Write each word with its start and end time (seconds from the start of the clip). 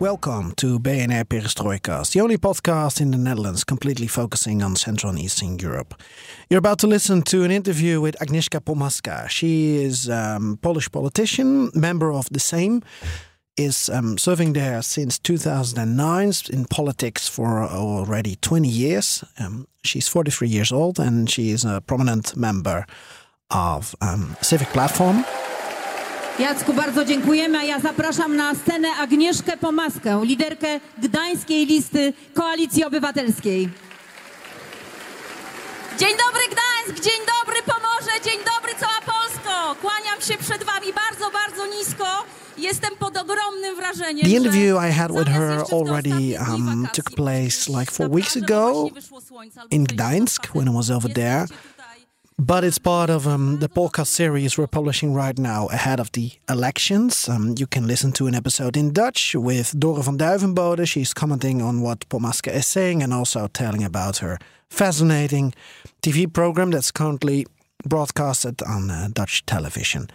Welcome 0.00 0.52
to 0.52 0.78
BNR 0.80 1.24
Perestrojkast, 1.24 2.12
the 2.12 2.22
only 2.22 2.38
podcast 2.38 3.02
in 3.02 3.10
the 3.10 3.18
Netherlands 3.18 3.64
completely 3.64 4.06
focusing 4.06 4.62
on 4.62 4.74
Central 4.74 5.10
and 5.10 5.18
Eastern 5.18 5.58
Europe. 5.58 5.92
You're 6.48 6.56
about 6.56 6.78
to 6.78 6.86
listen 6.86 7.20
to 7.24 7.44
an 7.44 7.50
interview 7.50 8.00
with 8.00 8.16
Agnieszka 8.18 8.60
Pomaska. 8.60 9.28
She 9.28 9.76
is 9.76 10.08
a 10.08 10.36
um, 10.36 10.58
Polish 10.62 10.90
politician, 10.90 11.70
member 11.74 12.10
of 12.14 12.30
the 12.30 12.38
Sejm, 12.38 12.82
is 13.58 13.90
um, 13.90 14.16
serving 14.16 14.54
there 14.54 14.80
since 14.80 15.18
2009 15.18 16.32
in 16.50 16.64
politics 16.64 17.28
for 17.28 17.62
already 17.62 18.36
20 18.36 18.68
years. 18.68 19.22
Um, 19.38 19.66
she's 19.84 20.08
43 20.08 20.48
years 20.48 20.72
old 20.72 20.98
and 20.98 21.28
she 21.28 21.50
is 21.50 21.66
a 21.66 21.82
prominent 21.82 22.34
member 22.38 22.86
of 23.50 23.94
um, 24.00 24.34
Civic 24.40 24.68
Platform. 24.68 25.26
Jacku, 26.40 26.72
bardzo 26.72 27.04
dziękujemy, 27.04 27.58
a 27.58 27.64
ja 27.64 27.80
zapraszam 27.80 28.36
na 28.36 28.54
scenę 28.54 28.88
Agnieszkę 29.00 29.56
Pomaskę, 29.56 30.20
liderkę 30.24 30.80
Gdańskiej 30.98 31.66
Listy 31.66 32.12
Koalicji 32.34 32.84
Obywatelskiej. 32.84 33.68
Dzień 35.98 36.08
dobry 36.26 36.42
Gdańsk, 36.52 37.04
dzień 37.04 37.20
dobry 37.38 37.62
Pomorze, 37.62 38.10
dzień 38.24 38.38
dobry 38.56 38.72
cała 38.80 39.00
Polsko. 39.14 39.76
Kłaniam 39.80 40.20
się 40.20 40.36
przed 40.38 40.64
wami 40.64 40.86
bardzo, 40.92 41.30
bardzo 41.30 41.66
nisko. 41.78 42.04
Jestem 42.58 42.90
pod 42.98 43.16
ogromnym 43.16 43.76
wrażeniem. 43.76 44.26
The 44.26 44.36
interview 44.36 44.84
I 44.90 44.92
had 44.92 45.12
with 45.12 45.28
her 45.28 45.62
already 45.72 46.36
um, 46.38 46.88
took 46.92 47.10
place 47.10 47.80
like 47.80 47.92
four 47.92 48.10
weeks 48.10 48.36
ago 48.36 48.88
in 49.70 49.84
Gdańsk 49.84 50.46
when 50.54 50.68
I 50.68 50.70
was 50.70 50.90
over 50.90 51.12
there. 51.12 51.46
But 52.40 52.64
it's 52.64 52.78
part 52.78 53.10
of 53.10 53.26
um, 53.28 53.58
the 53.58 53.68
podcast 53.68 54.06
series 54.06 54.56
we're 54.56 54.66
publishing 54.66 55.12
right 55.12 55.38
now 55.38 55.66
ahead 55.66 56.00
of 56.00 56.10
the 56.12 56.32
elections. 56.48 57.28
Um, 57.28 57.54
you 57.58 57.66
can 57.66 57.86
listen 57.86 58.12
to 58.12 58.26
an 58.28 58.34
episode 58.34 58.78
in 58.78 58.94
Dutch 58.94 59.34
with 59.34 59.78
Dore 59.78 60.02
van 60.02 60.16
Duivenbode. 60.16 60.88
She's 60.88 61.12
commenting 61.12 61.60
on 61.60 61.82
what 61.82 62.08
Pomaska 62.08 62.50
is 62.50 62.66
saying 62.66 63.02
and 63.02 63.12
also 63.12 63.46
telling 63.48 63.84
about 63.84 64.18
her 64.18 64.38
fascinating 64.70 65.52
TV 66.00 66.32
program 66.32 66.70
that's 66.70 66.90
currently 66.90 67.46
broadcasted 67.84 68.62
on 68.62 68.90
uh, 68.90 69.08
Dutch 69.12 69.44
television. 69.44 70.08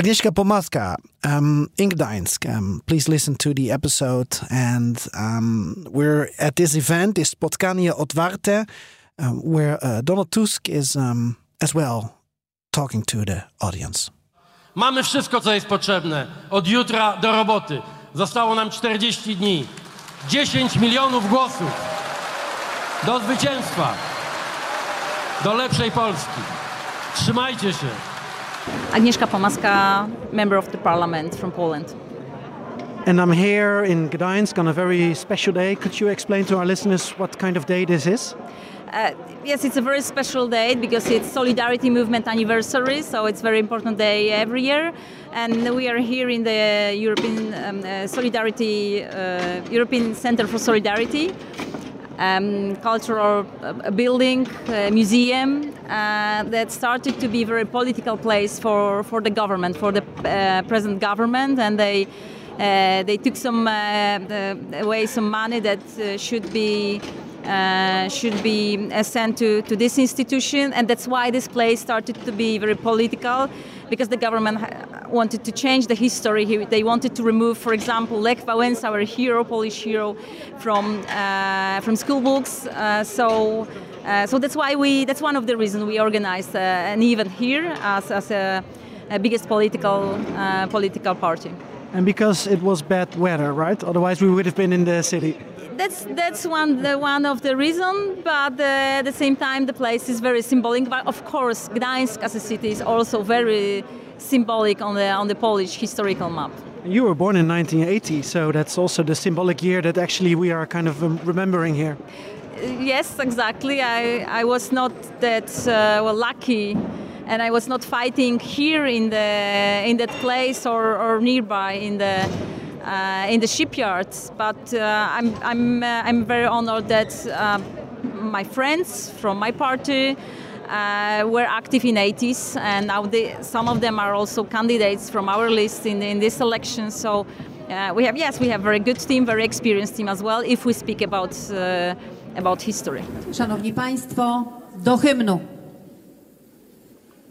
Agnieszka 0.00 0.32
Pomaska 0.32 0.96
um, 1.22 1.70
in 1.78 1.90
Gdańsk. 1.90 2.52
Um, 2.52 2.82
please 2.86 3.08
listen 3.08 3.36
to 3.36 3.54
the 3.54 3.70
episode. 3.70 4.36
And 4.50 4.98
um, 5.14 5.86
we're 5.90 6.28
at 6.40 6.56
this 6.56 6.74
event, 6.74 7.14
this 7.14 7.34
Spotkanie 7.36 7.92
Otwarte, 7.92 8.66
um, 9.18 9.40
where 9.44 9.78
uh, 9.82 10.00
Donald 10.02 10.30
Tusk 10.30 10.68
is 10.68 10.96
um, 10.96 11.36
as 11.62 11.74
well 11.74 12.14
talking 12.72 13.02
to 13.04 13.24
the 13.24 13.42
audience. 13.60 14.10
Mamy 14.74 15.02
wszystko, 15.02 15.40
co 15.40 15.54
jest 15.54 15.66
potrzebne. 15.66 16.26
Od 16.50 16.68
jutra 16.68 17.16
do 17.16 17.32
roboty. 17.32 17.82
Zostało 18.14 18.54
nam 18.54 18.70
40 18.70 19.36
dni. 19.36 19.66
10 20.28 20.76
milionów 20.76 21.28
głosów. 21.28 21.72
Do 23.06 23.20
zwycięstwa. 23.20 23.94
Do 25.44 25.54
lepszej 25.54 25.90
Polski. 25.90 26.40
Trzymajcie 27.14 27.72
się. 27.72 27.86
Agnieszka 28.92 29.26
Pomaska, 29.26 30.06
member 30.32 30.58
of 30.58 30.68
the 30.68 30.78
parliament 30.78 31.36
from 31.36 31.52
Poland. 31.52 32.05
And 33.06 33.20
I'm 33.20 33.30
here 33.30 33.84
in 33.84 34.10
Gdańsk 34.10 34.58
on 34.58 34.66
a 34.66 34.72
very 34.72 35.14
special 35.14 35.52
day. 35.52 35.76
Could 35.76 36.00
you 36.00 36.08
explain 36.08 36.44
to 36.46 36.56
our 36.56 36.66
listeners 36.66 37.10
what 37.10 37.38
kind 37.38 37.56
of 37.56 37.64
day 37.64 37.84
this 37.84 38.04
is? 38.04 38.34
Uh, 38.92 39.12
yes, 39.44 39.64
it's 39.64 39.76
a 39.76 39.80
very 39.80 40.00
special 40.00 40.48
day 40.48 40.74
because 40.74 41.08
it's 41.08 41.30
Solidarity 41.30 41.88
Movement 41.88 42.26
anniversary, 42.26 43.02
so 43.02 43.26
it's 43.26 43.38
a 43.38 43.42
very 43.44 43.60
important 43.60 43.96
day 43.96 44.32
every 44.32 44.62
year. 44.62 44.92
And 45.30 45.72
we 45.76 45.88
are 45.88 45.98
here 45.98 46.28
in 46.28 46.42
the 46.42 46.96
European 46.98 47.54
um, 47.54 47.84
uh, 47.84 48.08
Solidarity, 48.08 49.04
uh, 49.04 49.62
European 49.70 50.16
Center 50.16 50.48
for 50.48 50.58
Solidarity, 50.58 51.32
um, 52.18 52.74
cultural 52.76 53.46
uh, 53.62 53.88
building, 53.92 54.48
uh, 54.48 54.90
museum 54.90 55.72
uh, 55.88 56.42
that 56.42 56.72
started 56.72 57.20
to 57.20 57.28
be 57.28 57.42
a 57.44 57.46
very 57.46 57.66
political 57.66 58.16
place 58.16 58.58
for, 58.58 59.04
for 59.04 59.20
the 59.20 59.30
government, 59.30 59.76
for 59.76 59.92
the 59.92 60.02
present 60.66 60.98
government, 60.98 61.60
and 61.60 61.78
they 61.78 62.08
they 62.58 63.18
took 63.22 63.36
some 63.36 63.66
uh, 63.68 64.54
away 64.80 65.06
some 65.06 65.30
money 65.30 65.60
that 65.60 65.78
uh, 65.98 66.16
should 66.16 66.52
be 66.52 67.00
uh, 67.44 68.08
should 68.08 68.42
be 68.42 68.88
uh, 68.92 69.02
sent 69.02 69.38
to, 69.38 69.62
to 69.62 69.76
this 69.76 69.98
institution, 69.98 70.72
and 70.72 70.88
that's 70.88 71.06
why 71.06 71.30
this 71.30 71.46
place 71.46 71.80
started 71.80 72.16
to 72.24 72.32
be 72.32 72.58
very 72.58 72.74
political, 72.74 73.48
because 73.88 74.08
the 74.08 74.16
government 74.16 74.58
ha- 74.58 75.06
wanted 75.08 75.44
to 75.44 75.52
change 75.52 75.86
the 75.86 75.94
history. 75.94 76.44
He- 76.44 76.64
They 76.64 76.82
wanted 76.82 77.14
to 77.14 77.22
remove, 77.22 77.56
for 77.56 77.72
example, 77.72 78.18
Lech 78.20 78.44
Wałęsa, 78.46 78.84
our 78.90 79.00
hero, 79.00 79.44
Polish 79.44 79.84
hero, 79.84 80.16
from 80.58 81.04
uh, 81.08 81.80
from 81.82 81.96
school 81.96 82.20
books. 82.20 82.66
Uh, 82.66 83.04
so. 83.04 83.66
Uh, 84.06 84.24
so 84.24 84.38
that's 84.38 84.54
why 84.54 84.76
we. 84.76 85.04
That's 85.04 85.20
one 85.20 85.36
of 85.38 85.46
the 85.46 85.56
reasons 85.56 85.84
we 85.84 85.98
organized 86.00 86.54
uh, 86.54 86.92
an 86.94 87.02
event 87.02 87.30
here 87.32 87.74
as, 87.82 88.10
as 88.12 88.30
a, 88.30 88.62
a 89.10 89.18
biggest 89.18 89.48
political 89.48 90.14
uh, 90.36 90.68
political 90.68 91.14
party. 91.16 91.50
And 91.92 92.04
because 92.04 92.46
it 92.46 92.60
was 92.62 92.82
bad 92.82 93.14
weather, 93.16 93.52
right? 93.52 93.82
Otherwise, 93.82 94.20
we 94.20 94.30
would 94.30 94.46
have 94.46 94.56
been 94.56 94.72
in 94.72 94.84
the 94.84 95.02
city. 95.02 95.38
That's 95.76 96.04
that's 96.04 96.46
one 96.46 96.82
the 96.82 96.98
one 96.98 97.26
of 97.26 97.42
the 97.42 97.54
reason, 97.54 98.22
but 98.24 98.58
uh, 98.58 98.98
at 98.98 99.02
the 99.02 99.12
same 99.12 99.36
time 99.36 99.66
the 99.66 99.74
place 99.74 100.08
is 100.08 100.20
very 100.20 100.40
symbolic. 100.40 100.88
But 100.88 101.06
of 101.06 101.22
course, 101.24 101.68
Gdańsk 101.68 102.22
as 102.22 102.34
a 102.34 102.40
city 102.40 102.70
is 102.70 102.80
also 102.80 103.22
very 103.22 103.84
symbolic 104.18 104.80
on 104.80 104.94
the 104.94 105.10
on 105.10 105.28
the 105.28 105.34
Polish 105.34 105.76
historical 105.76 106.30
map. 106.30 106.50
You 106.84 107.04
were 107.04 107.14
born 107.14 107.36
in 107.36 107.48
1980, 107.48 108.22
so 108.22 108.52
that's 108.52 108.78
also 108.78 109.02
the 109.02 109.14
symbolic 109.14 109.62
year 109.62 109.82
that 109.82 109.98
actually 109.98 110.34
we 110.34 110.50
are 110.50 110.66
kind 110.66 110.88
of 110.88 111.02
um, 111.02 111.20
remembering 111.24 111.74
here. 111.74 111.96
Uh, 111.96 112.66
Yes, 112.80 113.18
exactly. 113.18 113.82
I 113.82 114.24
I 114.40 114.44
was 114.44 114.72
not 114.72 114.92
that 115.20 115.48
uh, 115.68 116.04
well 116.04 116.16
lucky. 116.16 116.74
And 117.26 117.42
I 117.42 117.50
was 117.50 117.66
not 117.66 117.84
fighting 117.84 118.38
here 118.38 118.86
in 118.86 119.10
the 119.10 119.82
in 119.84 119.96
that 119.96 120.10
place 120.20 120.64
or, 120.64 120.96
or 120.96 121.20
nearby 121.20 121.72
in 121.72 121.98
the 121.98 122.28
uh, 122.84 123.26
in 123.28 123.40
the 123.40 123.46
shipyards. 123.46 124.30
But 124.36 124.72
uh, 124.72 125.08
I'm 125.10 125.34
I'm 125.42 125.82
uh, 125.82 126.02
I'm 126.04 126.24
very 126.24 126.46
honored 126.46 126.88
that 126.88 127.26
uh, 127.26 127.58
my 128.14 128.44
friends 128.44 129.10
from 129.10 129.38
my 129.38 129.50
party 129.50 130.16
uh, 130.68 131.24
were 131.26 131.46
active 131.48 131.84
in 131.84 131.96
80s, 131.96 132.56
and 132.60 132.86
now 132.86 133.06
they, 133.06 133.36
some 133.40 133.68
of 133.68 133.80
them 133.80 133.98
are 133.98 134.14
also 134.14 134.44
candidates 134.44 135.10
from 135.10 135.28
our 135.28 135.50
list 135.50 135.86
in 135.86 136.02
in 136.02 136.20
this 136.20 136.40
election. 136.40 136.90
So. 136.90 137.26
Uh, 137.68 137.92
we 137.92 138.04
have 138.04 138.16
yes, 138.16 138.38
we 138.38 138.48
have 138.48 138.60
a 138.60 138.62
very 138.62 138.78
good 138.78 139.00
team, 139.00 139.26
very 139.26 139.44
experienced 139.44 139.96
team 139.96 140.08
as 140.08 140.22
well. 140.22 140.40
If 140.46 140.64
we 140.64 140.72
speak 140.72 141.02
about 141.02 141.34
about 142.36 142.62
history. 142.62 143.02
Szanowni 143.32 143.72
Państwo, 143.72 144.44
do 144.84 144.96
hymnu. 144.96 145.55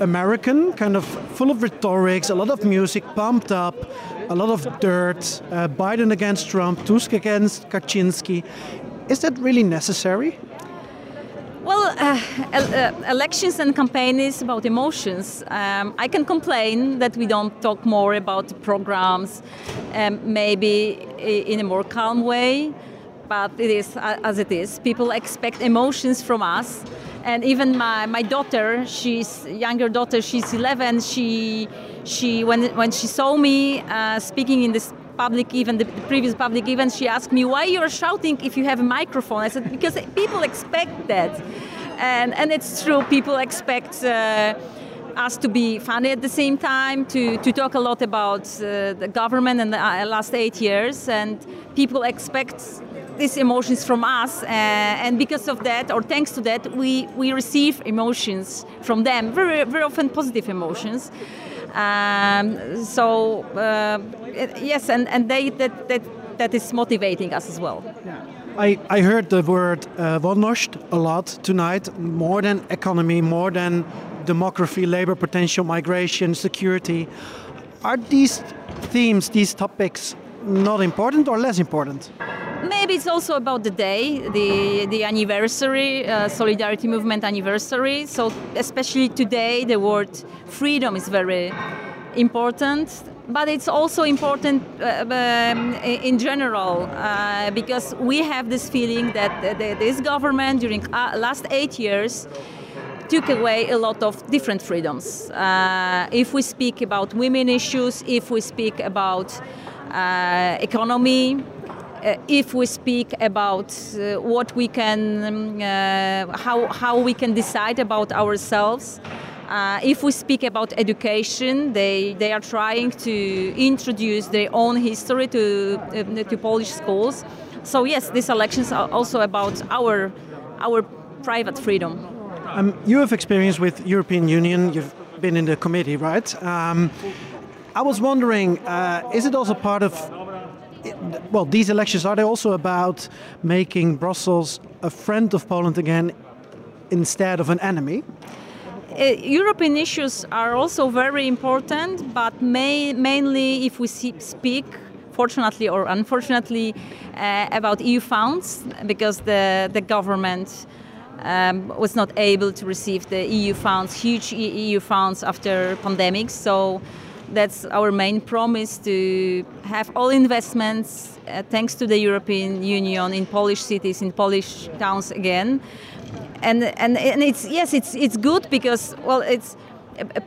American, 0.00 0.72
kind 0.72 0.96
of 0.96 1.04
full 1.36 1.50
of 1.50 1.62
rhetorics, 1.62 2.30
a 2.30 2.34
lot 2.34 2.50
of 2.50 2.64
music 2.64 3.04
pumped 3.14 3.52
up, 3.52 3.76
a 4.28 4.34
lot 4.34 4.50
of 4.50 4.80
dirt. 4.80 5.42
Uh, 5.50 5.68
Biden 5.68 6.12
against 6.12 6.48
Trump, 6.48 6.84
Tusk 6.86 7.12
against 7.12 7.68
Kaczynski. 7.68 8.42
Is 9.08 9.20
that 9.20 9.38
really 9.38 9.62
necessary? 9.62 10.38
Well, 11.62 11.94
uh, 11.98 12.18
uh, 12.52 12.92
elections 13.10 13.60
and 13.60 13.76
campaign 13.76 14.18
is 14.18 14.40
about 14.40 14.64
emotions. 14.64 15.44
Um, 15.48 15.94
I 15.98 16.08
can 16.08 16.24
complain 16.24 16.98
that 17.00 17.16
we 17.16 17.26
don't 17.26 17.60
talk 17.60 17.84
more 17.84 18.14
about 18.14 18.48
the 18.48 18.54
programs, 18.54 19.42
um, 19.92 20.18
maybe 20.24 21.06
in 21.18 21.60
a 21.60 21.64
more 21.64 21.84
calm 21.84 22.24
way, 22.24 22.72
but 23.28 23.52
it 23.58 23.70
is 23.70 23.96
as 23.96 24.38
it 24.38 24.50
is. 24.50 24.78
People 24.78 25.10
expect 25.10 25.60
emotions 25.60 26.22
from 26.22 26.42
us. 26.42 26.82
And 27.24 27.44
even 27.44 27.76
my, 27.76 28.06
my 28.06 28.22
daughter, 28.22 28.86
she's 28.86 29.46
younger 29.46 29.88
daughter, 29.88 30.22
she's 30.22 30.54
11. 30.54 31.00
She, 31.00 31.68
she 32.04 32.44
when, 32.44 32.74
when 32.76 32.90
she 32.90 33.06
saw 33.06 33.36
me 33.36 33.80
uh, 33.80 34.18
speaking 34.18 34.62
in 34.62 34.72
this 34.72 34.92
public 35.16 35.54
event, 35.54 35.78
the, 35.78 35.84
the 35.84 36.00
previous 36.02 36.34
public 36.34 36.66
event, 36.66 36.92
she 36.92 37.06
asked 37.06 37.30
me, 37.30 37.44
why 37.44 37.64
you're 37.64 37.90
shouting 37.90 38.38
if 38.42 38.56
you 38.56 38.64
have 38.64 38.80
a 38.80 38.88
microphone? 38.98 39.42
I 39.42 39.48
said, 39.48 39.70
because 39.70 39.98
people 40.14 40.42
expect 40.42 41.08
that. 41.08 41.32
And, 41.98 42.32
and 42.34 42.50
it's 42.50 42.82
true, 42.82 43.02
people 43.04 43.36
expect 43.36 44.02
uh, 44.02 44.54
us 45.16 45.36
to 45.36 45.48
be 45.48 45.78
funny 45.78 46.10
at 46.10 46.22
the 46.22 46.28
same 46.28 46.56
time, 46.56 47.04
to, 47.06 47.36
to 47.38 47.52
talk 47.52 47.74
a 47.74 47.80
lot 47.80 48.00
about 48.00 48.42
uh, 48.56 48.94
the 48.94 49.10
government 49.12 49.60
in 49.60 49.70
the 49.70 49.78
uh, 49.78 50.06
last 50.06 50.34
eight 50.34 50.60
years, 50.60 51.08
and 51.08 51.38
people 51.76 52.02
expect 52.02 52.80
these 53.20 53.36
emotions 53.36 53.84
from 53.84 54.02
us, 54.02 54.42
uh, 54.42 54.46
and 54.46 55.18
because 55.18 55.46
of 55.46 55.62
that, 55.62 55.92
or 55.92 56.02
thanks 56.02 56.32
to 56.32 56.40
that, 56.40 56.62
we, 56.74 57.06
we 57.16 57.32
receive 57.32 57.82
emotions 57.84 58.66
from 58.80 59.04
them, 59.04 59.32
very, 59.32 59.62
very 59.64 59.84
often 59.84 60.08
positive 60.08 60.48
emotions. 60.48 61.12
Um, 61.74 62.84
so 62.84 63.44
uh, 63.54 63.98
yes, 64.60 64.88
and, 64.88 65.06
and 65.08 65.30
they, 65.30 65.50
that, 65.50 65.88
that, 65.88 66.02
that 66.38 66.54
is 66.54 66.72
motivating 66.72 67.32
us 67.32 67.48
as 67.48 67.60
well. 67.60 67.84
I, 68.58 68.78
I 68.88 69.00
heard 69.02 69.30
the 69.30 69.42
word 69.42 69.86
uh, 69.96 70.18
a 70.22 70.98
lot 70.98 71.26
tonight, 71.42 71.96
more 71.98 72.42
than 72.42 72.64
economy, 72.70 73.20
more 73.20 73.50
than 73.50 73.84
demography, 74.24 74.90
labor 74.90 75.14
potential, 75.14 75.64
migration, 75.64 76.34
security. 76.34 77.06
Are 77.84 77.96
these 77.96 78.38
themes, 78.92 79.28
these 79.28 79.54
topics, 79.54 80.16
not 80.44 80.80
important 80.80 81.28
or 81.28 81.38
less 81.38 81.58
important? 81.58 82.10
Maybe 82.68 82.94
it's 82.94 83.06
also 83.06 83.34
about 83.36 83.64
the 83.64 83.70
day, 83.70 84.28
the 84.28 84.86
the 84.86 85.04
anniversary, 85.04 86.06
uh, 86.06 86.28
solidarity 86.28 86.88
movement 86.88 87.24
anniversary. 87.24 88.06
So 88.06 88.32
especially 88.54 89.08
today, 89.08 89.64
the 89.64 89.76
word 89.76 90.10
freedom 90.46 90.96
is 90.96 91.08
very 91.08 91.52
important. 92.16 92.88
But 93.28 93.48
it's 93.48 93.68
also 93.68 94.02
important 94.02 94.62
uh, 94.80 95.04
um, 95.08 95.74
in 95.84 96.18
general 96.18 96.82
uh, 96.82 97.50
because 97.52 97.94
we 98.00 98.18
have 98.22 98.50
this 98.50 98.68
feeling 98.68 99.12
that 99.12 99.58
this 99.78 100.00
government 100.00 100.60
during 100.60 100.82
uh, 100.92 101.12
last 101.16 101.46
eight 101.50 101.78
years 101.78 102.26
took 103.08 103.28
away 103.28 103.70
a 103.70 103.78
lot 103.78 104.02
of 104.02 104.14
different 104.30 104.62
freedoms. 104.62 105.30
Uh, 105.30 106.08
if 106.12 106.34
we 106.34 106.42
speak 106.42 106.82
about 106.82 107.14
women 107.14 107.48
issues, 107.48 108.02
if 108.06 108.30
we 108.30 108.40
speak 108.40 108.80
about 108.80 109.40
uh, 109.90 110.56
economy, 110.60 111.42
uh, 112.02 112.16
if 112.28 112.54
we 112.54 112.66
speak 112.66 113.14
about 113.20 113.72
uh, 113.94 114.16
what 114.16 114.54
we 114.56 114.68
can, 114.68 115.24
um, 115.24 115.60
uh, 115.60 116.36
how, 116.38 116.66
how 116.68 116.98
we 116.98 117.14
can 117.14 117.34
decide 117.34 117.78
about 117.78 118.12
ourselves, 118.12 119.00
uh, 119.48 119.80
if 119.82 120.02
we 120.02 120.12
speak 120.12 120.44
about 120.44 120.72
education, 120.78 121.72
they, 121.72 122.14
they 122.14 122.32
are 122.32 122.40
trying 122.40 122.90
to 122.90 123.54
introduce 123.56 124.26
their 124.28 124.48
own 124.52 124.76
history 124.76 125.26
to, 125.26 125.80
uh, 125.92 126.22
to 126.22 126.36
Polish 126.36 126.70
schools. 126.70 127.24
So 127.64 127.84
yes, 127.84 128.10
these 128.10 128.28
elections 128.28 128.72
are 128.72 128.88
also 128.90 129.20
about 129.20 129.60
our, 129.70 130.12
our 130.60 130.82
private 131.22 131.58
freedom. 131.58 132.06
Um, 132.46 132.78
you 132.86 132.98
have 132.98 133.12
experience 133.12 133.60
with 133.60 133.86
European 133.86 134.28
Union. 134.28 134.72
You've 134.72 134.94
been 135.20 135.36
in 135.36 135.44
the 135.44 135.56
committee, 135.56 135.96
right? 135.96 136.42
Um, 136.42 136.90
I 137.74 137.82
was 137.82 138.00
wondering, 138.00 138.58
uh, 138.60 139.08
is 139.14 139.26
it 139.26 139.34
also 139.34 139.54
part 139.54 139.82
of 139.82 139.92
well, 141.30 141.44
these 141.44 141.70
elections 141.70 142.04
are 142.04 142.16
they 142.16 142.22
also 142.22 142.52
about 142.52 143.08
making 143.42 143.96
Brussels 143.96 144.60
a 144.82 144.90
friend 144.90 145.34
of 145.34 145.48
Poland 145.48 145.78
again 145.78 146.12
instead 146.90 147.40
of 147.40 147.50
an 147.50 147.60
enemy? 147.60 148.02
Uh, 148.98 149.04
European 149.22 149.76
issues 149.76 150.24
are 150.32 150.54
also 150.54 150.90
very 150.90 151.26
important, 151.26 152.12
but 152.12 152.42
may, 152.42 152.92
mainly 152.92 153.64
if 153.66 153.78
we 153.78 153.86
see, 153.86 154.12
speak, 154.18 154.64
fortunately 155.12 155.68
or 155.68 155.86
unfortunately, 155.86 156.74
uh, 157.14 157.46
about 157.52 157.80
EU 157.80 158.00
funds, 158.00 158.64
because 158.86 159.20
the, 159.20 159.70
the 159.72 159.80
government 159.80 160.66
um, 161.22 161.68
was 161.78 161.94
not 161.94 162.10
able 162.16 162.52
to 162.52 162.66
receive 162.66 163.08
the 163.10 163.24
EU 163.26 163.54
funds, 163.54 163.94
huge 163.94 164.32
EU 164.32 164.80
funds 164.80 165.22
after 165.22 165.76
pandemic. 165.82 166.30
So 166.30 166.80
that's 167.32 167.64
our 167.66 167.92
main 167.92 168.20
promise 168.20 168.78
to 168.78 169.44
have 169.64 169.90
all 169.96 170.10
investments, 170.10 171.18
uh, 171.28 171.42
thanks 171.50 171.74
to 171.76 171.86
the 171.86 171.98
European 171.98 172.62
Union, 172.62 173.12
in 173.12 173.26
Polish 173.26 173.60
cities, 173.60 174.02
in 174.02 174.12
Polish 174.12 174.68
towns 174.78 175.10
again. 175.10 175.60
And, 176.42 176.64
and, 176.64 176.96
and 176.96 177.22
it's, 177.22 177.46
yes, 177.46 177.74
it's, 177.74 177.94
it's 177.94 178.16
good 178.16 178.48
because, 178.50 178.94
well, 179.04 179.20
it's, 179.20 179.56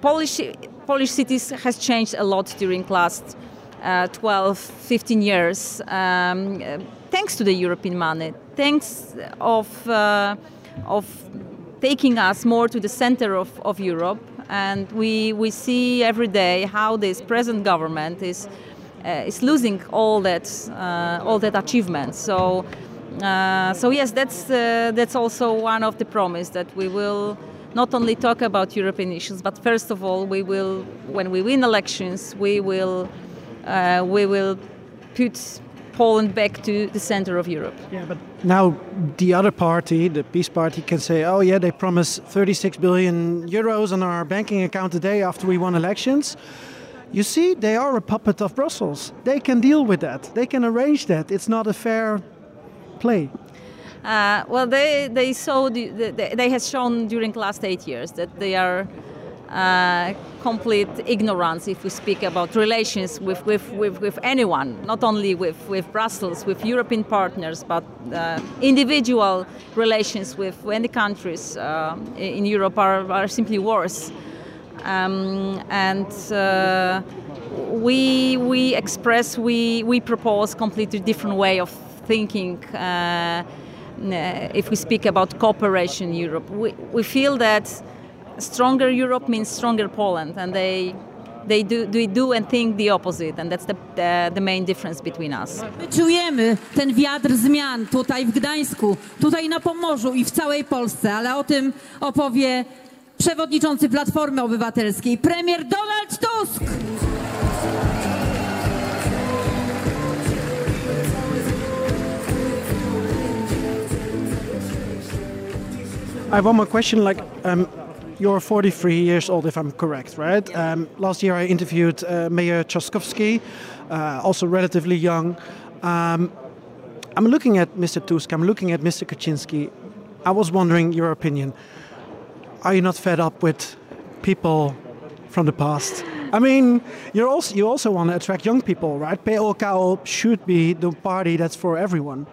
Polish, 0.01 0.39
Polish 0.85 1.11
cities 1.11 1.49
has 1.49 1.77
changed 1.77 2.15
a 2.17 2.23
lot 2.23 2.53
during 2.57 2.85
last 2.87 3.35
uh, 3.81 4.07
12, 4.07 4.57
15 4.57 5.21
years, 5.21 5.81
um, 5.87 6.61
thanks 7.09 7.35
to 7.35 7.43
the 7.43 7.53
European 7.53 7.97
money, 7.97 8.33
thanks 8.55 9.15
of, 9.41 9.89
uh, 9.89 10.35
of 10.85 11.05
taking 11.81 12.17
us 12.17 12.45
more 12.45 12.67
to 12.69 12.79
the 12.79 12.87
center 12.87 13.35
of, 13.35 13.59
of 13.61 13.79
Europe 13.79 14.19
and 14.53 14.91
we, 14.91 15.33
we 15.33 15.49
see 15.49 16.03
every 16.03 16.27
day 16.27 16.65
how 16.65 16.95
this 16.95 17.19
present 17.21 17.63
government 17.63 18.21
is, 18.21 18.47
uh, 19.03 19.23
is 19.25 19.41
losing 19.41 19.83
all 19.85 20.21
that, 20.21 20.47
uh, 20.69 21.27
all 21.27 21.39
that 21.39 21.55
achievement. 21.55 22.13
So, 22.13 22.63
uh, 23.23 23.73
so 23.73 23.89
yes, 23.89 24.11
that's, 24.11 24.47
uh, 24.51 24.91
that's 24.93 25.15
also 25.15 25.53
one 25.53 25.83
of 25.83 25.97
the 25.97 26.05
promise 26.05 26.49
that 26.49 26.67
we 26.75 26.87
will 26.87 27.35
not 27.73 27.95
only 27.95 28.13
talk 28.13 28.43
about 28.43 28.75
European 28.75 29.11
issues, 29.11 29.41
but 29.41 29.57
first 29.57 29.89
of 29.89 30.03
all, 30.03 30.27
we 30.27 30.43
will, 30.43 30.83
when 31.07 31.31
we 31.31 31.41
win 31.41 31.63
elections, 31.63 32.35
we 32.35 32.59
will, 32.59 33.09
uh, 33.65 34.03
we 34.05 34.27
will 34.27 34.59
put 35.15 35.61
Poland 35.93 36.33
back 36.35 36.61
to 36.63 36.87
the 36.87 36.99
center 36.99 37.37
of 37.37 37.47
Europe. 37.47 37.75
Yeah, 37.91 38.05
but 38.05 38.17
now 38.43 38.75
the 39.17 39.33
other 39.33 39.51
party, 39.51 40.09
the 40.09 40.23
PiS 40.23 40.49
Party, 40.49 40.81
can 40.81 40.99
say, 40.99 41.23
oh 41.23 41.41
yeah, 41.41 41.59
they 41.59 41.71
promised 41.71 42.23
36 42.23 42.77
billion 42.77 43.47
euros 43.49 43.91
on 43.91 44.03
our 44.03 44.25
banking 44.25 44.63
account 44.63 44.91
today 44.91 45.23
after 45.23 45.47
we 45.47 45.57
won 45.57 45.75
elections. 45.75 46.35
You 47.11 47.23
see, 47.23 47.53
they 47.53 47.75
are 47.75 47.95
a 47.95 48.01
puppet 48.01 48.41
of 48.41 48.55
Brussels. 48.55 49.13
They 49.23 49.39
can 49.39 49.61
deal 49.61 49.85
with 49.85 49.99
that. 49.99 50.31
They 50.33 50.47
can 50.47 50.65
arrange 50.65 51.05
that. 51.05 51.31
It's 51.31 51.47
not 51.47 51.67
a 51.67 51.73
fair 51.73 52.19
play. 52.99 53.29
Uh, 54.03 54.43
well, 54.49 54.67
they 54.67 55.09
they 55.11 55.31
saw 55.31 55.69
the, 55.69 55.87
the, 55.89 56.35
they 56.35 56.49
have 56.49 56.61
shown 56.61 57.07
during 57.07 57.31
the 57.31 57.39
last 57.39 57.63
eight 57.63 57.87
years 57.87 58.11
that 58.13 58.29
they 58.39 58.55
are 58.55 58.87
uh, 59.53 60.13
complete 60.41 60.89
ignorance 61.05 61.67
if 61.67 61.83
we 61.83 61.89
speak 61.89 62.23
about 62.23 62.55
relations 62.55 63.21
with, 63.21 63.45
with, 63.45 63.69
with, 63.73 64.01
with, 64.01 64.17
anyone, 64.23 64.83
not 64.85 65.03
only 65.03 65.35
with, 65.35 65.69
with 65.69 65.89
Brussels, 65.91 66.45
with 66.45 66.65
European 66.65 67.03
partners, 67.03 67.63
but 67.63 67.83
uh, 68.11 68.39
individual 68.61 69.45
relations 69.75 70.35
with 70.37 70.67
any 70.67 70.87
countries 70.87 71.55
uh, 71.55 71.95
in 72.17 72.45
Europe 72.45 72.77
are, 72.79 73.09
are 73.11 73.27
simply 73.27 73.59
worse. 73.59 74.11
Um, 74.83 75.63
and 75.69 76.11
uh, 76.31 77.01
we, 77.69 78.37
we 78.37 78.75
express, 78.75 79.37
we, 79.37 79.83
we 79.83 79.99
propose 79.99 80.55
completely 80.55 80.99
different 80.99 81.37
way 81.37 81.59
of 81.59 81.69
thinking 82.05 82.63
uh, 82.73 83.43
if 84.01 84.69
we 84.69 84.75
speak 84.75 85.05
about 85.05 85.39
cooperation 85.39 86.09
in 86.09 86.15
Europe. 86.15 86.49
We, 86.49 86.71
we 86.91 87.03
feel 87.03 87.37
that 87.37 87.81
stronger 88.37 88.89
Europe 88.89 89.29
means 89.29 89.49
stronger 89.49 89.89
Poland, 89.89 90.37
and 90.37 90.53
they 90.53 90.95
they 91.47 91.63
do, 91.63 91.85
they 91.85 92.07
do 92.07 92.33
and 92.33 92.49
think 92.49 92.77
the 92.77 92.89
opposite, 92.89 93.41
and 93.41 93.51
that's 93.51 93.65
the, 93.65 93.75
the, 93.95 94.31
the 94.33 94.41
main 94.41 94.65
difference 94.65 95.01
between 95.03 95.33
us. 95.33 95.61
My 95.79 95.87
czujemy 95.87 96.57
ten 96.75 96.93
wiatr 96.93 97.31
zmian 97.33 97.87
tutaj 97.87 98.25
w 98.25 98.31
Gdańsku, 98.31 98.97
tutaj 99.21 99.49
na 99.49 99.59
Pomorzu 99.59 100.13
i 100.13 100.25
w 100.25 100.31
całej 100.31 100.63
Polsce, 100.63 101.13
ale 101.13 101.35
o 101.35 101.43
tym 101.43 101.73
opowie 101.99 102.65
przewodniczący 103.17 103.89
Platformy 103.89 104.43
Obywatelskiej, 104.43 105.17
premier 105.17 105.63
Donald 105.63 106.19
Tusk. 106.19 106.63
I 116.31 116.35
have 116.35 116.49
one 116.49 116.57
more 116.57 116.71
question. 116.71 117.03
Like, 117.03 117.21
um, 117.43 117.67
You're 118.19 118.39
43 118.39 119.01
years 119.01 119.29
old, 119.29 119.47
if 119.47 119.57
I'm 119.57 119.71
correct, 119.71 120.17
right? 120.17 120.55
Um, 120.55 120.87
last 120.99 121.23
year 121.23 121.33
I 121.33 121.45
interviewed 121.45 122.03
uh, 122.03 122.29
Mayor 122.29 122.63
Trzaskowski, 122.63 123.41
uh, 123.89 124.21
also 124.23 124.45
relatively 124.45 124.95
young. 124.95 125.35
Um, 125.81 126.31
I'm 127.17 127.25
looking 127.25 127.57
at 127.57 127.75
Mr. 127.75 128.05
Tusk, 128.05 128.31
I'm 128.31 128.43
looking 128.43 128.71
at 128.71 128.81
Mr. 128.81 129.07
Kaczynski. 129.07 129.71
I 130.25 130.31
was 130.31 130.51
wondering 130.51 130.93
your 130.93 131.11
opinion. 131.11 131.53
Are 132.61 132.75
you 132.75 132.81
not 132.81 132.95
fed 132.95 133.19
up 133.19 133.41
with 133.41 133.75
people 134.21 134.75
from 135.29 135.47
the 135.47 135.53
past? 135.53 136.05
I 136.31 136.39
mean, 136.39 136.81
you're 137.13 137.27
also 137.27 137.55
you 137.55 137.67
also 137.67 137.91
want 137.91 138.09
to 138.11 138.15
attract 138.15 138.45
young 138.45 138.61
people, 138.61 138.99
right? 138.99 139.23
PLKO 139.23 140.05
should 140.05 140.45
be 140.45 140.73
the 140.73 140.91
party 140.91 141.35
that's 141.37 141.55
for 141.55 141.77
everyone. 141.77 142.25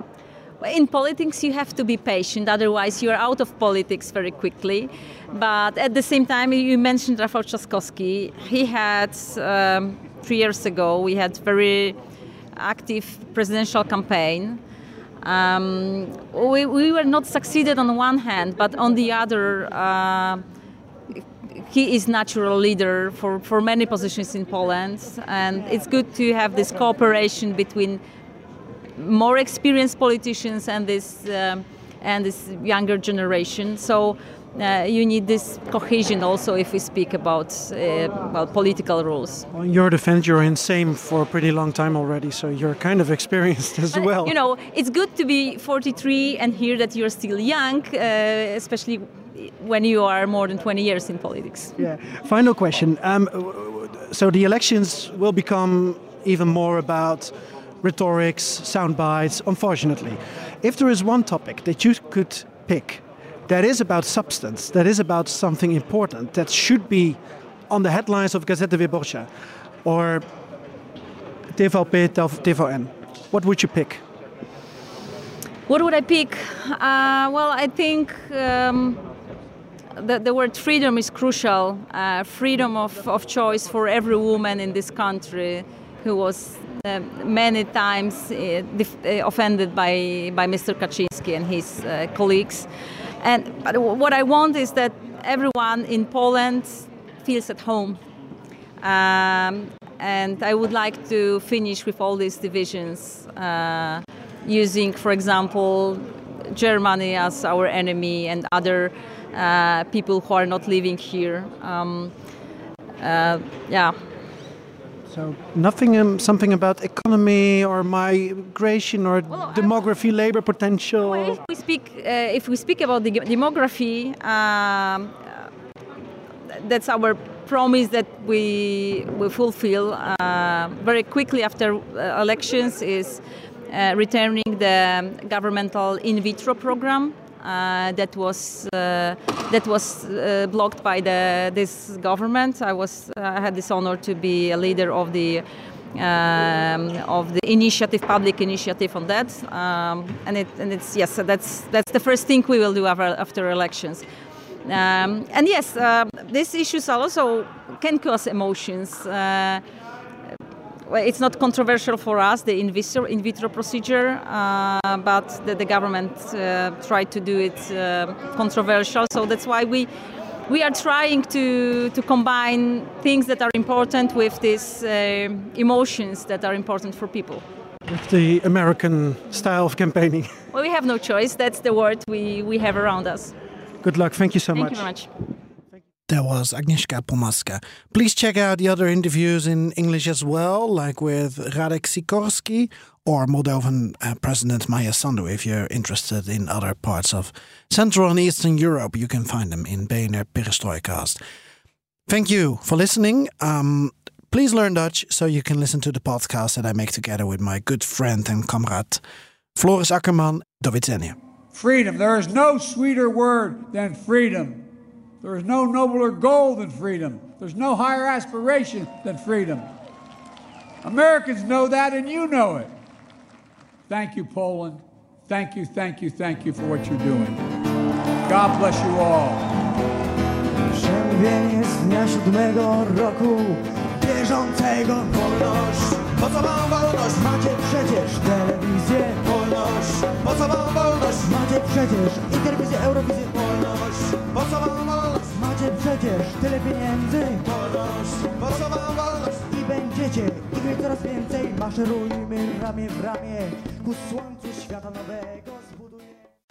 In 0.66 0.86
politics, 0.86 1.42
you 1.42 1.52
have 1.54 1.74
to 1.76 1.84
be 1.84 1.96
patient, 1.96 2.46
otherwise, 2.48 3.02
you 3.02 3.10
are 3.10 3.16
out 3.16 3.40
of 3.40 3.58
politics 3.58 4.10
very 4.10 4.30
quickly. 4.30 4.90
But 5.32 5.78
at 5.78 5.94
the 5.94 6.02
same 6.02 6.26
time, 6.26 6.52
you 6.52 6.76
mentioned 6.76 7.18
Rafał 7.18 7.42
Trzaskowski. 7.42 8.34
He 8.48 8.66
had, 8.66 9.16
um, 9.38 9.98
three 10.22 10.36
years 10.36 10.66
ago, 10.66 11.00
we 11.00 11.14
had 11.14 11.36
very 11.38 11.96
active 12.58 13.06
presidential 13.32 13.84
campaign. 13.84 14.58
Um, 15.22 16.12
we, 16.32 16.66
we 16.66 16.92
were 16.92 17.04
not 17.04 17.26
succeeded 17.26 17.78
on 17.78 17.96
one 17.96 18.18
hand, 18.18 18.56
but 18.58 18.74
on 18.74 18.94
the 18.94 19.12
other, 19.12 19.72
uh, 19.72 20.38
he 21.70 21.94
is 21.94 22.06
natural 22.06 22.58
leader 22.58 23.10
for, 23.12 23.40
for 23.40 23.62
many 23.62 23.86
positions 23.86 24.34
in 24.34 24.44
Poland, 24.44 25.00
and 25.26 25.64
it's 25.68 25.86
good 25.86 26.14
to 26.16 26.34
have 26.34 26.54
this 26.56 26.70
cooperation 26.70 27.52
between 27.54 28.00
more 29.00 29.38
experienced 29.38 29.98
politicians 29.98 30.68
and 30.68 30.86
this 30.86 31.28
um, 31.28 31.64
and 32.02 32.24
this 32.24 32.48
younger 32.62 32.98
generation. 32.98 33.76
So. 33.76 34.16
Uh, 34.58 34.84
you 34.84 35.06
need 35.06 35.28
this 35.28 35.60
cohesion 35.70 36.24
also 36.24 36.54
if 36.54 36.72
we 36.72 36.78
speak 36.80 37.14
about 37.14 37.52
uh, 37.70 37.76
well, 38.32 38.48
political 38.48 39.04
rules. 39.04 39.46
Well, 39.52 39.62
in 39.62 39.72
your 39.72 39.90
defense, 39.90 40.26
you're 40.26 40.42
in 40.42 40.54
Sejm 40.54 40.96
for 40.96 41.22
a 41.22 41.24
pretty 41.24 41.52
long 41.52 41.72
time 41.72 41.96
already, 41.96 42.32
so 42.32 42.48
you're 42.48 42.74
kind 42.74 43.00
of 43.00 43.10
experienced 43.18 43.78
as 43.78 43.96
well. 43.96 44.26
You 44.26 44.34
know, 44.34 44.56
it's 44.74 44.90
good 44.90 45.14
to 45.18 45.24
be 45.24 45.56
43 45.56 46.38
and 46.38 46.52
hear 46.52 46.76
that 46.78 46.96
you're 46.96 47.10
still 47.10 47.38
young, 47.38 47.86
uh, 47.94 48.56
especially 48.56 49.00
when 49.60 49.84
you 49.84 50.04
are 50.04 50.26
more 50.26 50.48
than 50.48 50.58
20 50.58 50.82
years 50.82 51.08
in 51.10 51.18
politics. 51.18 51.72
Yeah. 51.78 51.96
Final 52.24 52.54
question. 52.54 52.98
Um, 53.02 53.28
so 54.12 54.30
the 54.30 54.44
elections 54.44 55.10
will 55.16 55.32
become 55.32 55.96
even 56.24 56.48
more 56.48 56.78
about 56.78 57.30
rhetorics, 57.82 58.42
sound 58.42 58.96
bites, 58.96 59.42
unfortunately. 59.46 60.16
If 60.62 60.76
there 60.76 60.88
is 60.88 61.02
one 61.02 61.24
topic 61.24 61.64
that 61.64 61.84
you 61.84 61.94
could 62.10 62.44
pick 62.66 63.02
that 63.48 63.64
is 63.64 63.80
about 63.80 64.04
substance, 64.04 64.70
that 64.70 64.86
is 64.86 65.00
about 65.00 65.28
something 65.28 65.72
important, 65.72 66.34
that 66.34 66.50
should 66.50 66.88
be 66.88 67.16
on 67.70 67.82
the 67.82 67.90
headlines 67.90 68.34
of 68.34 68.46
Gazeta 68.46 68.76
Wyborcza 68.78 69.26
or 69.84 70.22
TVP 71.56 72.08
TVN, 72.08 72.86
what 73.30 73.44
would 73.44 73.62
you 73.62 73.68
pick? 73.68 73.98
What 75.66 75.82
would 75.82 75.94
I 75.94 76.00
pick? 76.00 76.36
Uh, 76.68 77.30
well, 77.32 77.50
I 77.52 77.68
think 77.68 78.12
um, 78.32 78.98
the, 79.94 80.18
the, 80.18 80.34
word 80.34 80.56
freedom 80.56 80.98
is 80.98 81.10
crucial. 81.10 81.78
Uh, 81.90 82.24
freedom 82.24 82.76
of, 82.76 83.06
of 83.06 83.26
choice 83.26 83.68
for 83.68 83.86
every 83.86 84.16
woman 84.16 84.58
in 84.58 84.72
this 84.72 84.90
country 84.90 85.64
who 86.04 86.16
was 86.16 86.56
uh, 86.84 87.00
many 87.24 87.64
times 87.64 88.30
uh, 88.30 88.62
uh, 89.04 89.26
offended 89.26 89.74
by, 89.74 90.32
by 90.34 90.46
Mr. 90.46 90.74
Kaczynski 90.74 91.36
and 91.36 91.46
his 91.46 91.84
uh, 91.84 92.06
colleagues. 92.14 92.66
And 93.22 93.44
but 93.62 93.76
what 93.76 94.12
I 94.12 94.22
want 94.22 94.56
is 94.56 94.72
that 94.72 94.92
everyone 95.24 95.84
in 95.84 96.06
Poland 96.06 96.64
feels 97.24 97.50
at 97.50 97.60
home. 97.60 97.98
Um, 98.82 99.70
and 99.98 100.42
I 100.42 100.54
would 100.54 100.72
like 100.72 101.06
to 101.10 101.40
finish 101.40 101.84
with 101.84 102.00
all 102.00 102.16
these 102.16 102.38
divisions, 102.38 103.26
uh, 103.36 104.00
using, 104.46 104.94
for 104.94 105.12
example, 105.12 105.98
Germany 106.54 107.14
as 107.16 107.44
our 107.44 107.66
enemy 107.66 108.28
and 108.28 108.46
other 108.52 108.90
uh, 109.34 109.84
people 109.84 110.20
who 110.20 110.32
are 110.32 110.46
not 110.46 110.66
living 110.66 110.96
here. 110.96 111.44
Um, 111.60 112.10
yeah. 113.68 113.92
So 115.14 115.34
nothing, 115.56 115.96
um, 115.96 116.18
something 116.20 116.52
about 116.52 116.84
economy 116.84 117.64
or 117.64 117.82
migration 117.82 119.06
or 119.06 119.20
well, 119.20 119.52
demography, 119.54 120.12
labor 120.12 120.40
potential. 120.40 121.10
Well, 121.10 121.32
if 121.32 121.40
we 121.48 121.54
speak, 121.56 121.92
uh, 121.96 122.38
if 122.38 122.48
we 122.48 122.54
speak 122.56 122.80
about 122.80 123.02
the 123.02 123.10
demography, 123.10 124.14
um, 124.24 125.12
that's 126.68 126.88
our 126.88 127.14
promise 127.46 127.88
that 127.88 128.06
we 128.24 129.04
will 129.18 129.30
fulfill 129.30 129.94
uh, 129.94 130.68
very 130.84 131.02
quickly 131.02 131.42
after 131.42 131.74
uh, 131.74 132.22
elections. 132.22 132.80
Is 132.80 133.20
uh, 133.72 133.94
returning 133.96 134.58
the 134.58 135.12
governmental 135.28 135.94
in 135.96 136.20
vitro 136.20 136.54
program 136.54 137.14
that 137.42 138.16
was 138.16 138.66
uh, 138.72 139.14
that 139.50 139.66
was 139.66 140.04
uh, 140.04 140.46
blocked 140.50 140.82
by 140.82 141.00
the 141.00 141.50
this 141.54 141.96
government. 142.00 142.62
I 142.62 142.72
was 142.72 143.10
I 143.16 143.40
had 143.40 143.54
this 143.54 143.70
honor 143.70 143.96
to 143.96 144.14
be 144.14 144.50
a 144.50 144.56
leader 144.56 144.92
of 144.92 145.12
the. 145.12 145.42
Um, 145.98 146.96
of 147.08 147.32
the 147.32 147.52
initiative, 147.52 148.02
public 148.02 148.40
initiative 148.40 148.94
on 148.94 149.08
that, 149.08 149.26
um, 149.52 150.06
and 150.24 150.38
it 150.38 150.46
and 150.60 150.72
it's 150.72 150.96
yes, 150.96 151.16
that's 151.16 151.62
that's 151.72 151.90
the 151.90 151.98
first 151.98 152.28
thing 152.28 152.44
we 152.46 152.60
will 152.60 152.72
do 152.72 152.86
after, 152.86 153.16
after 153.18 153.50
elections. 153.50 154.04
Um, 154.66 155.26
and 155.32 155.48
yes, 155.48 155.76
uh, 155.76 156.04
these 156.30 156.54
issues 156.54 156.88
also 156.88 157.44
can 157.80 157.98
cause 157.98 158.28
emotions. 158.28 159.04
Uh, 159.04 159.60
well, 160.90 161.06
it's 161.06 161.20
not 161.20 161.38
controversial 161.38 161.96
for 161.96 162.18
us, 162.18 162.42
the 162.42 162.58
in 162.60 162.72
vitro, 162.72 163.04
in 163.04 163.22
vitro 163.22 163.48
procedure, 163.48 164.20
uh, 164.26 164.96
but 164.98 165.28
the, 165.46 165.54
the 165.54 165.64
government 165.64 166.12
uh, 166.34 166.70
tried 166.86 167.10
to 167.12 167.20
do 167.20 167.38
it 167.38 167.58
uh, 167.70 168.12
controversial. 168.36 169.06
So 169.12 169.24
that's 169.24 169.46
why 169.46 169.64
we 169.64 169.86
we 170.50 170.62
are 170.64 170.72
trying 170.72 171.22
to 171.22 171.90
to 171.90 172.02
combine 172.02 172.84
things 173.02 173.26
that 173.26 173.40
are 173.40 173.50
important 173.54 174.14
with 174.14 174.40
these 174.40 174.82
uh, 174.82 175.28
emotions 175.54 176.24
that 176.24 176.44
are 176.44 176.54
important 176.54 176.94
for 176.94 177.06
people. 177.06 177.40
With 177.88 178.10
the 178.10 178.40
American 178.44 179.16
style 179.30 179.64
of 179.66 179.76
campaigning. 179.76 180.26
Well, 180.52 180.62
we 180.62 180.70
have 180.70 180.84
no 180.84 180.98
choice. 180.98 181.36
That's 181.36 181.60
the 181.60 181.72
word 181.72 181.98
we, 182.08 182.42
we 182.42 182.58
have 182.58 182.76
around 182.76 183.06
us. 183.06 183.34
Good 183.82 183.96
luck. 183.96 184.12
Thank 184.12 184.34
you 184.34 184.40
so 184.40 184.52
Thank 184.52 184.64
much. 184.64 184.78
Thank 184.78 184.98
you 184.98 185.08
very 185.08 185.28
much. 185.28 185.39
That 186.10 186.24
was 186.24 186.52
Agnieszka 186.52 187.02
Pomaska. 187.02 187.62
Please 187.94 188.16
check 188.16 188.36
out 188.36 188.58
the 188.58 188.66
other 188.66 188.88
interviews 188.88 189.46
in 189.46 189.70
English 189.76 190.08
as 190.08 190.24
well, 190.24 190.66
like 190.66 191.00
with 191.00 191.36
Radek 191.54 191.86
Sikorski 191.86 192.68
or 193.06 193.26
Moldovan 193.26 193.94
uh, 194.02 194.16
President 194.20 194.68
Maia 194.68 194.92
Sandu. 194.92 195.28
If 195.28 195.46
you're 195.46 195.68
interested 195.70 196.28
in 196.28 196.48
other 196.48 196.74
parts 196.74 197.14
of 197.14 197.32
Central 197.70 198.10
and 198.10 198.18
Eastern 198.18 198.58
Europe, 198.58 198.96
you 198.96 199.06
can 199.06 199.22
find 199.22 199.52
them 199.52 199.64
in 199.66 199.86
BNR 199.86 200.24
Perestrojkast. 200.34 201.22
Thank 202.08 202.28
you 202.28 202.58
for 202.64 202.74
listening. 202.74 203.28
Um, 203.40 203.92
please 204.32 204.52
learn 204.52 204.74
Dutch 204.74 205.06
so 205.10 205.26
you 205.26 205.44
can 205.44 205.60
listen 205.60 205.80
to 205.82 205.92
the 205.92 206.00
podcast 206.00 206.56
that 206.56 206.66
I 206.66 206.72
make 206.72 206.90
together 206.90 207.24
with 207.24 207.40
my 207.40 207.60
good 207.60 207.84
friend 207.84 208.28
and 208.28 208.48
comrade 208.48 208.98
Floris 209.54 209.92
Akkerman. 209.92 210.40
Do. 210.60 210.72
Freedom. 211.52 211.98
There 211.98 212.18
is 212.18 212.26
no 212.26 212.58
sweeter 212.58 213.08
word 213.08 213.72
than 213.72 213.94
freedom. 213.94 214.59
There 215.22 215.36
is 215.36 215.44
no 215.44 215.66
nobler 215.66 216.10
goal 216.10 216.56
than 216.56 216.70
freedom. 216.70 217.20
There's 217.38 217.54
no 217.54 217.76
higher 217.76 218.06
aspiration 218.06 218.88
than 219.04 219.18
freedom. 219.18 219.60
Americans 220.84 221.42
know 221.42 221.68
that, 221.68 221.92
and 221.92 222.08
you 222.08 222.26
know 222.26 222.56
it. 222.56 222.68
Thank 223.88 224.16
you, 224.16 224.24
Poland. 224.24 224.80
Thank 225.28 225.56
you, 225.56 225.66
thank 225.66 226.00
you, 226.00 226.10
thank 226.10 226.46
you 226.46 226.52
for 226.52 226.66
what 226.66 226.86
you're 226.86 226.98
doing. 226.98 227.36
God 228.28 228.58
bless 228.58 228.82
you 228.82 228.98
all. 228.98 229.60
Bieżącego 234.00 234.94
Wolność, 234.94 235.80
po 236.20 236.26
co 236.26 236.42
wam 236.42 236.70
wolność? 236.70 237.16
Macie 237.24 237.50
przecież 237.68 238.18
telewizję 238.18 239.04
Wolność, 239.24 240.16
po 240.24 240.34
co 240.34 240.48
wam 240.48 240.74
wolność? 240.74 240.79
Macie 241.30 241.60
przecież 241.60 242.12
i 242.34 242.44
telewizję, 242.44 242.78
Eurowizję 242.80 243.24
Wolność, 243.34 244.00
po 244.34 244.40
co 244.40 244.60
wam 244.60 244.86
wolność? 244.86 245.24
Macie 245.40 245.70
przecież 245.78 246.22
tyle 246.40 246.60
pieniędzy. 246.60 247.26
Wolność, 247.44 248.14
po 248.40 248.46
co 248.46 248.68
wam 248.68 248.96
wolność? 248.96 249.38
I 249.52 249.64
będziecie. 249.64 250.30
Ich 250.52 250.64
mieć 250.64 250.80
coraz 250.82 251.02
więcej 251.02 251.54
Maszerujmy 251.58 252.60
ramię 252.62 252.88
w 252.88 253.04
ramię 253.04 253.40
Ku 253.84 253.94
słońcu 253.94 254.62
świata 254.62 254.90
nowego 254.90 255.49